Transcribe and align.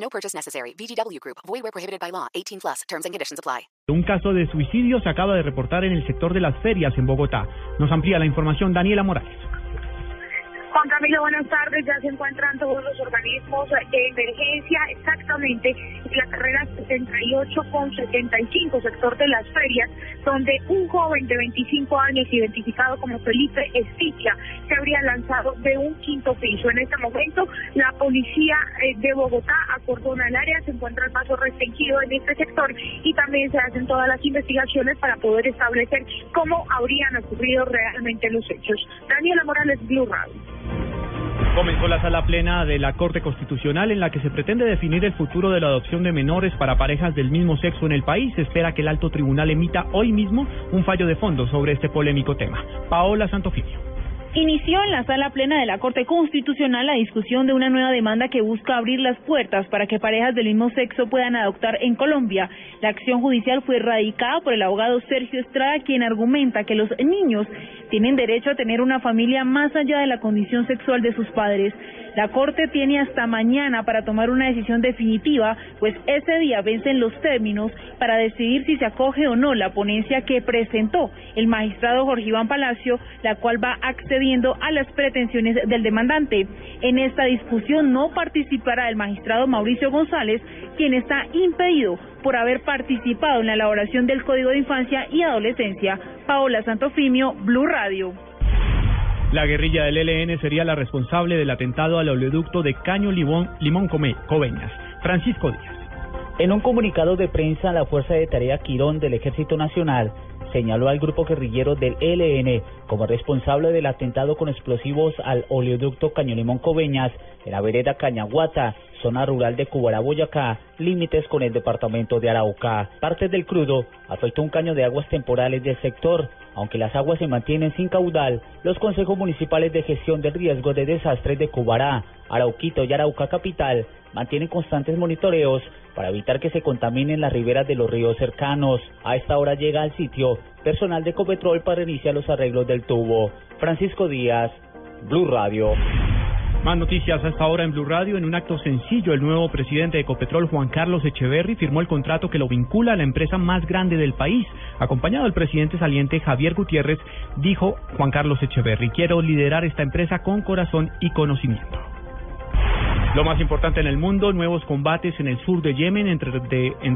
No 0.00 0.08
purchase 0.08 0.34
necessary. 0.34 0.74
VGW 0.74 1.18
Group. 1.20 1.38
Void 1.46 1.62
where 1.62 1.72
prohibited 1.72 2.00
by 2.00 2.10
law. 2.10 2.28
18 2.34 2.60
plus. 2.60 2.82
Terms 2.88 3.04
and 3.04 3.12
conditions 3.12 3.38
apply. 3.38 3.68
Un 3.88 4.02
caso 4.02 4.32
de 4.32 4.46
suicidio 4.50 5.00
se 5.00 5.08
acaba 5.08 5.34
de 5.34 5.42
reportar 5.42 5.84
en 5.84 5.92
el 5.92 6.06
sector 6.06 6.34
de 6.34 6.40
las 6.40 6.56
ferias 6.62 6.92
en 6.98 7.06
Bogotá. 7.06 7.46
Nos 7.78 7.90
amplía 7.90 8.18
la 8.18 8.26
información 8.26 8.72
Daniela 8.72 9.02
Morales. 9.02 9.57
Juan 10.78 10.90
Camilo, 10.90 11.22
buenas 11.22 11.48
tardes. 11.48 11.84
Ya 11.84 12.00
se 12.00 12.06
encuentran 12.06 12.56
todos 12.56 12.84
los 12.84 13.00
organismos 13.00 13.68
de 13.68 14.08
emergencia 14.10 14.78
exactamente 14.90 15.70
en 15.70 16.16
la 16.16 16.26
carrera 16.26 16.64
78 16.76 17.62
con 17.72 17.92
75, 17.96 18.80
sector 18.82 19.16
de 19.16 19.26
las 19.26 19.44
ferias, 19.48 19.90
donde 20.24 20.56
un 20.68 20.86
joven 20.86 21.26
de 21.26 21.36
25 21.36 21.98
años, 21.98 22.28
identificado 22.30 22.96
como 22.98 23.18
Felipe 23.18 23.68
Esticia, 23.74 24.36
se 24.68 24.74
habría 24.76 25.02
lanzado 25.02 25.52
de 25.58 25.76
un 25.78 25.96
quinto 25.96 26.32
piso. 26.34 26.70
En 26.70 26.78
este 26.78 26.96
momento, 26.98 27.48
la 27.74 27.90
policía 27.98 28.58
eh, 28.80 28.94
de 28.98 29.12
Bogotá 29.14 29.56
acordona 29.74 30.28
el 30.28 30.36
área, 30.36 30.60
se 30.60 30.70
encuentra 30.70 31.06
el 31.06 31.10
paso 31.10 31.34
restringido 31.34 32.00
en 32.02 32.12
este 32.12 32.36
sector 32.36 32.72
y 33.02 33.12
también 33.14 33.50
se 33.50 33.58
hacen 33.58 33.84
todas 33.88 34.06
las 34.06 34.24
investigaciones 34.24 34.96
para 34.98 35.16
poder 35.16 35.44
establecer 35.48 36.06
cómo 36.32 36.64
habrían 36.70 37.16
ocurrido 37.16 37.64
realmente 37.64 38.30
los 38.30 38.48
hechos. 38.48 38.88
Daniela 39.08 39.42
Morales, 39.42 39.84
Blue 39.88 40.06
Radio. 40.06 40.57
Comenzó 41.58 41.88
la 41.88 42.00
sala 42.00 42.24
plena 42.24 42.64
de 42.64 42.78
la 42.78 42.92
Corte 42.92 43.20
Constitucional 43.20 43.90
en 43.90 43.98
la 43.98 44.10
que 44.10 44.20
se 44.20 44.30
pretende 44.30 44.64
definir 44.64 45.04
el 45.04 45.14
futuro 45.14 45.50
de 45.50 45.58
la 45.58 45.66
adopción 45.66 46.04
de 46.04 46.12
menores 46.12 46.54
para 46.54 46.78
parejas 46.78 47.16
del 47.16 47.32
mismo 47.32 47.56
sexo 47.56 47.84
en 47.84 47.90
el 47.90 48.04
país. 48.04 48.32
Se 48.36 48.42
espera 48.42 48.74
que 48.74 48.82
el 48.82 48.86
alto 48.86 49.10
tribunal 49.10 49.50
emita 49.50 49.86
hoy 49.90 50.12
mismo 50.12 50.46
un 50.70 50.84
fallo 50.84 51.08
de 51.08 51.16
fondo 51.16 51.48
sobre 51.48 51.72
este 51.72 51.88
polémico 51.88 52.36
tema. 52.36 52.64
Paola 52.88 53.26
Santofimio. 53.26 53.88
Inició 54.34 54.84
en 54.84 54.90
la 54.90 55.04
sala 55.04 55.30
plena 55.30 55.58
de 55.58 55.66
la 55.66 55.78
Corte 55.78 56.04
Constitucional 56.04 56.86
la 56.86 56.92
discusión 56.92 57.46
de 57.46 57.54
una 57.54 57.70
nueva 57.70 57.90
demanda 57.90 58.28
que 58.28 58.42
busca 58.42 58.76
abrir 58.76 59.00
las 59.00 59.18
puertas 59.20 59.66
para 59.68 59.86
que 59.86 59.98
parejas 59.98 60.34
del 60.34 60.46
mismo 60.46 60.68
sexo 60.70 61.08
puedan 61.08 61.34
adoptar 61.34 61.78
en 61.80 61.94
Colombia. 61.94 62.48
La 62.82 62.90
acción 62.90 63.22
judicial 63.22 63.62
fue 63.62 63.78
radicada 63.78 64.40
por 64.42 64.52
el 64.52 64.62
abogado 64.62 65.00
Sergio 65.08 65.40
Estrada, 65.40 65.80
quien 65.84 66.02
argumenta 66.02 66.64
que 66.64 66.74
los 66.74 66.90
niños 66.98 67.46
tienen 67.90 68.16
derecho 68.16 68.50
a 68.50 68.54
tener 68.54 68.80
una 68.80 69.00
familia 69.00 69.44
más 69.44 69.74
allá 69.74 70.00
de 70.00 70.06
la 70.06 70.20
condición 70.20 70.66
sexual 70.66 71.02
de 71.02 71.14
sus 71.14 71.26
padres. 71.28 71.74
La 72.16 72.28
Corte 72.28 72.68
tiene 72.68 72.98
hasta 73.00 73.26
mañana 73.26 73.84
para 73.84 74.04
tomar 74.04 74.30
una 74.30 74.48
decisión 74.48 74.80
definitiva, 74.80 75.56
pues 75.78 75.94
ese 76.06 76.38
día 76.40 76.62
vencen 76.62 76.98
los 76.98 77.12
términos 77.20 77.70
para 77.98 78.16
decidir 78.16 78.64
si 78.64 78.76
se 78.76 78.86
acoge 78.86 79.28
o 79.28 79.36
no 79.36 79.54
la 79.54 79.70
ponencia 79.70 80.22
que 80.22 80.42
presentó 80.42 81.10
el 81.36 81.46
magistrado 81.46 82.04
Jorge 82.06 82.24
Iván 82.24 82.48
Palacio, 82.48 82.98
la 83.22 83.36
cual 83.36 83.62
va 83.62 83.78
accediendo 83.82 84.56
a 84.60 84.72
las 84.72 84.90
pretensiones 84.92 85.56
del 85.68 85.82
demandante. 85.82 86.46
En 86.80 86.98
esta 86.98 87.24
discusión 87.24 87.92
no 87.92 88.10
participará 88.10 88.88
el 88.88 88.96
magistrado 88.96 89.46
Mauricio 89.46 89.90
González, 89.90 90.42
quien 90.76 90.94
está 90.94 91.24
impedido 91.32 91.98
por 92.22 92.36
haber 92.36 92.62
participado 92.62 93.40
en 93.40 93.46
la 93.46 93.54
elaboración 93.54 94.06
del 94.06 94.24
Código 94.24 94.50
de 94.50 94.58
Infancia 94.58 95.06
y 95.10 95.22
Adolescencia. 95.22 95.98
Paola 96.26 96.62
Santofimio, 96.62 97.34
Blue 97.34 97.66
Radio. 97.66 98.12
La 99.32 99.44
guerrilla 99.44 99.84
del 99.84 99.98
ELN 99.98 100.40
sería 100.40 100.64
la 100.64 100.74
responsable 100.74 101.36
del 101.36 101.50
atentado 101.50 101.98
al 101.98 102.08
oleoducto 102.08 102.62
de 102.62 102.74
Caño 102.74 103.12
Limón, 103.12 103.50
Limón 103.60 103.88
Coveñas. 103.88 104.72
Francisco 105.02 105.50
Díaz. 105.50 105.76
En 106.38 106.52
un 106.52 106.60
comunicado 106.60 107.16
de 107.16 107.28
prensa, 107.28 107.72
la 107.72 107.84
Fuerza 107.84 108.14
de 108.14 108.26
Tarea 108.26 108.58
Quirón 108.58 109.00
del 109.00 109.14
Ejército 109.14 109.56
Nacional 109.56 110.12
señaló 110.52 110.88
al 110.88 110.98
grupo 110.98 111.24
guerrillero 111.24 111.74
del 111.74 111.96
ELN 112.00 112.62
como 112.86 113.06
responsable 113.06 113.72
del 113.72 113.86
atentado 113.86 114.36
con 114.36 114.48
explosivos 114.48 115.14
al 115.24 115.44
oleoducto 115.48 116.12
Caño 116.12 116.34
Limón 116.34 116.58
Coveñas 116.58 117.12
en 117.44 117.52
la 117.52 117.60
vereda 117.60 117.94
Cañaguata, 117.94 118.74
zona 119.02 119.24
rural 119.26 119.56
de 119.56 119.66
Cubará, 119.66 120.00
Boyacá, 120.00 120.58
límites 120.78 121.26
con 121.28 121.42
el 121.42 121.52
departamento 121.52 122.20
de 122.20 122.30
Arauca. 122.30 122.90
Parte 123.00 123.28
del 123.28 123.46
crudo 123.46 123.84
afectó 124.08 124.42
un 124.42 124.48
caño 124.48 124.74
de 124.74 124.84
aguas 124.84 125.08
temporales 125.08 125.62
del 125.62 125.80
sector. 125.80 126.28
Aunque 126.54 126.78
las 126.78 126.94
aguas 126.96 127.18
se 127.20 127.28
mantienen 127.28 127.72
sin 127.76 127.88
caudal, 127.88 128.42
los 128.64 128.78
consejos 128.78 129.16
municipales 129.16 129.72
de 129.72 129.84
gestión 129.84 130.20
del 130.20 130.34
riesgo 130.34 130.74
de 130.74 130.86
desastres 130.86 131.38
de 131.38 131.48
Cubará, 131.48 132.04
Arauquito 132.28 132.84
y 132.84 132.92
Arauca 132.92 133.28
Capital 133.28 133.86
mantienen 134.12 134.48
constantes 134.48 134.96
monitoreos 134.96 135.62
para 135.94 136.10
evitar 136.10 136.40
que 136.40 136.50
se 136.50 136.62
contaminen 136.62 137.20
las 137.20 137.32
riberas 137.32 137.66
de 137.66 137.74
los 137.74 137.90
ríos 137.90 138.16
cercanos. 138.18 138.80
A 139.04 139.16
esta 139.16 139.36
hora 139.36 139.54
llega 139.54 139.82
al 139.82 139.96
sitio 139.96 140.38
personal 140.62 141.04
de 141.04 141.12
Copetrol 141.12 141.62
para 141.62 141.82
iniciar 141.82 142.14
los 142.14 142.28
arreglos 142.28 142.66
del 142.66 142.84
tubo. 142.84 143.30
Francisco 143.58 144.08
Díaz, 144.08 144.52
Blue 145.08 145.26
Radio. 145.26 145.72
Más 146.64 146.76
noticias 146.76 147.24
hasta 147.24 147.44
ahora 147.44 147.64
en 147.64 147.70
Blue 147.70 147.84
Radio. 147.84 148.16
En 148.18 148.24
un 148.24 148.34
acto 148.34 148.58
sencillo, 148.58 149.12
el 149.12 149.22
nuevo 149.22 149.48
presidente 149.48 149.96
de 149.96 150.02
Ecopetrol, 150.02 150.48
Juan 150.48 150.68
Carlos 150.68 151.04
Echeverry, 151.04 151.54
firmó 151.54 151.80
el 151.80 151.86
contrato 151.86 152.30
que 152.30 152.38
lo 152.38 152.48
vincula 152.48 152.92
a 152.92 152.96
la 152.96 153.04
empresa 153.04 153.38
más 153.38 153.64
grande 153.64 153.96
del 153.96 154.12
país. 154.14 154.46
Acompañado 154.80 155.24
del 155.24 155.32
presidente 155.32 155.78
saliente 155.78 156.20
Javier 156.20 156.54
Gutiérrez, 156.54 156.98
dijo 157.36 157.76
Juan 157.96 158.10
Carlos 158.10 158.42
Echeverry, 158.42 158.90
quiero 158.90 159.22
liderar 159.22 159.64
esta 159.64 159.82
empresa 159.82 160.22
con 160.22 160.42
corazón 160.42 160.90
y 161.00 161.10
conocimiento. 161.10 161.87
Lo 163.14 163.24
más 163.24 163.40
importante 163.40 163.80
en 163.80 163.86
el 163.86 163.96
mundo, 163.96 164.32
nuevos 164.34 164.62
combates 164.66 165.18
en 165.18 165.28
el 165.28 165.38
sur 165.38 165.62
de 165.62 165.74
Yemen 165.74 166.08
entre, 166.08 166.30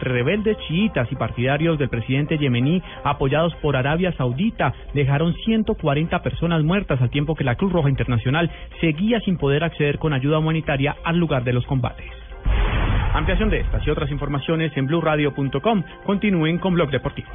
rebeldes 0.00 0.58
chiitas 0.66 1.10
y 1.12 1.14
partidarios 1.14 1.78
del 1.78 1.88
presidente 1.88 2.36
yemení 2.36 2.82
apoyados 3.04 3.54
por 3.56 3.76
Arabia 3.76 4.12
Saudita 4.12 4.74
dejaron 4.92 5.34
140 5.44 6.20
personas 6.22 6.64
muertas 6.64 7.00
al 7.00 7.10
tiempo 7.10 7.36
que 7.36 7.44
la 7.44 7.54
Cruz 7.54 7.72
Roja 7.72 7.88
Internacional 7.88 8.50
seguía 8.80 9.20
sin 9.20 9.38
poder 9.38 9.62
acceder 9.62 9.98
con 9.98 10.12
ayuda 10.12 10.40
humanitaria 10.40 10.96
al 11.04 11.16
lugar 11.16 11.44
de 11.44 11.52
los 11.52 11.64
combates. 11.64 12.10
Ampliación 13.14 13.48
de 13.48 13.60
estas 13.60 13.86
y 13.86 13.90
otras 13.90 14.10
informaciones 14.10 14.76
en 14.76 14.86
blueradio.com. 14.86 15.82
Continúen 16.04 16.58
con 16.58 16.74
Blog 16.74 16.90
Deportivo. 16.90 17.28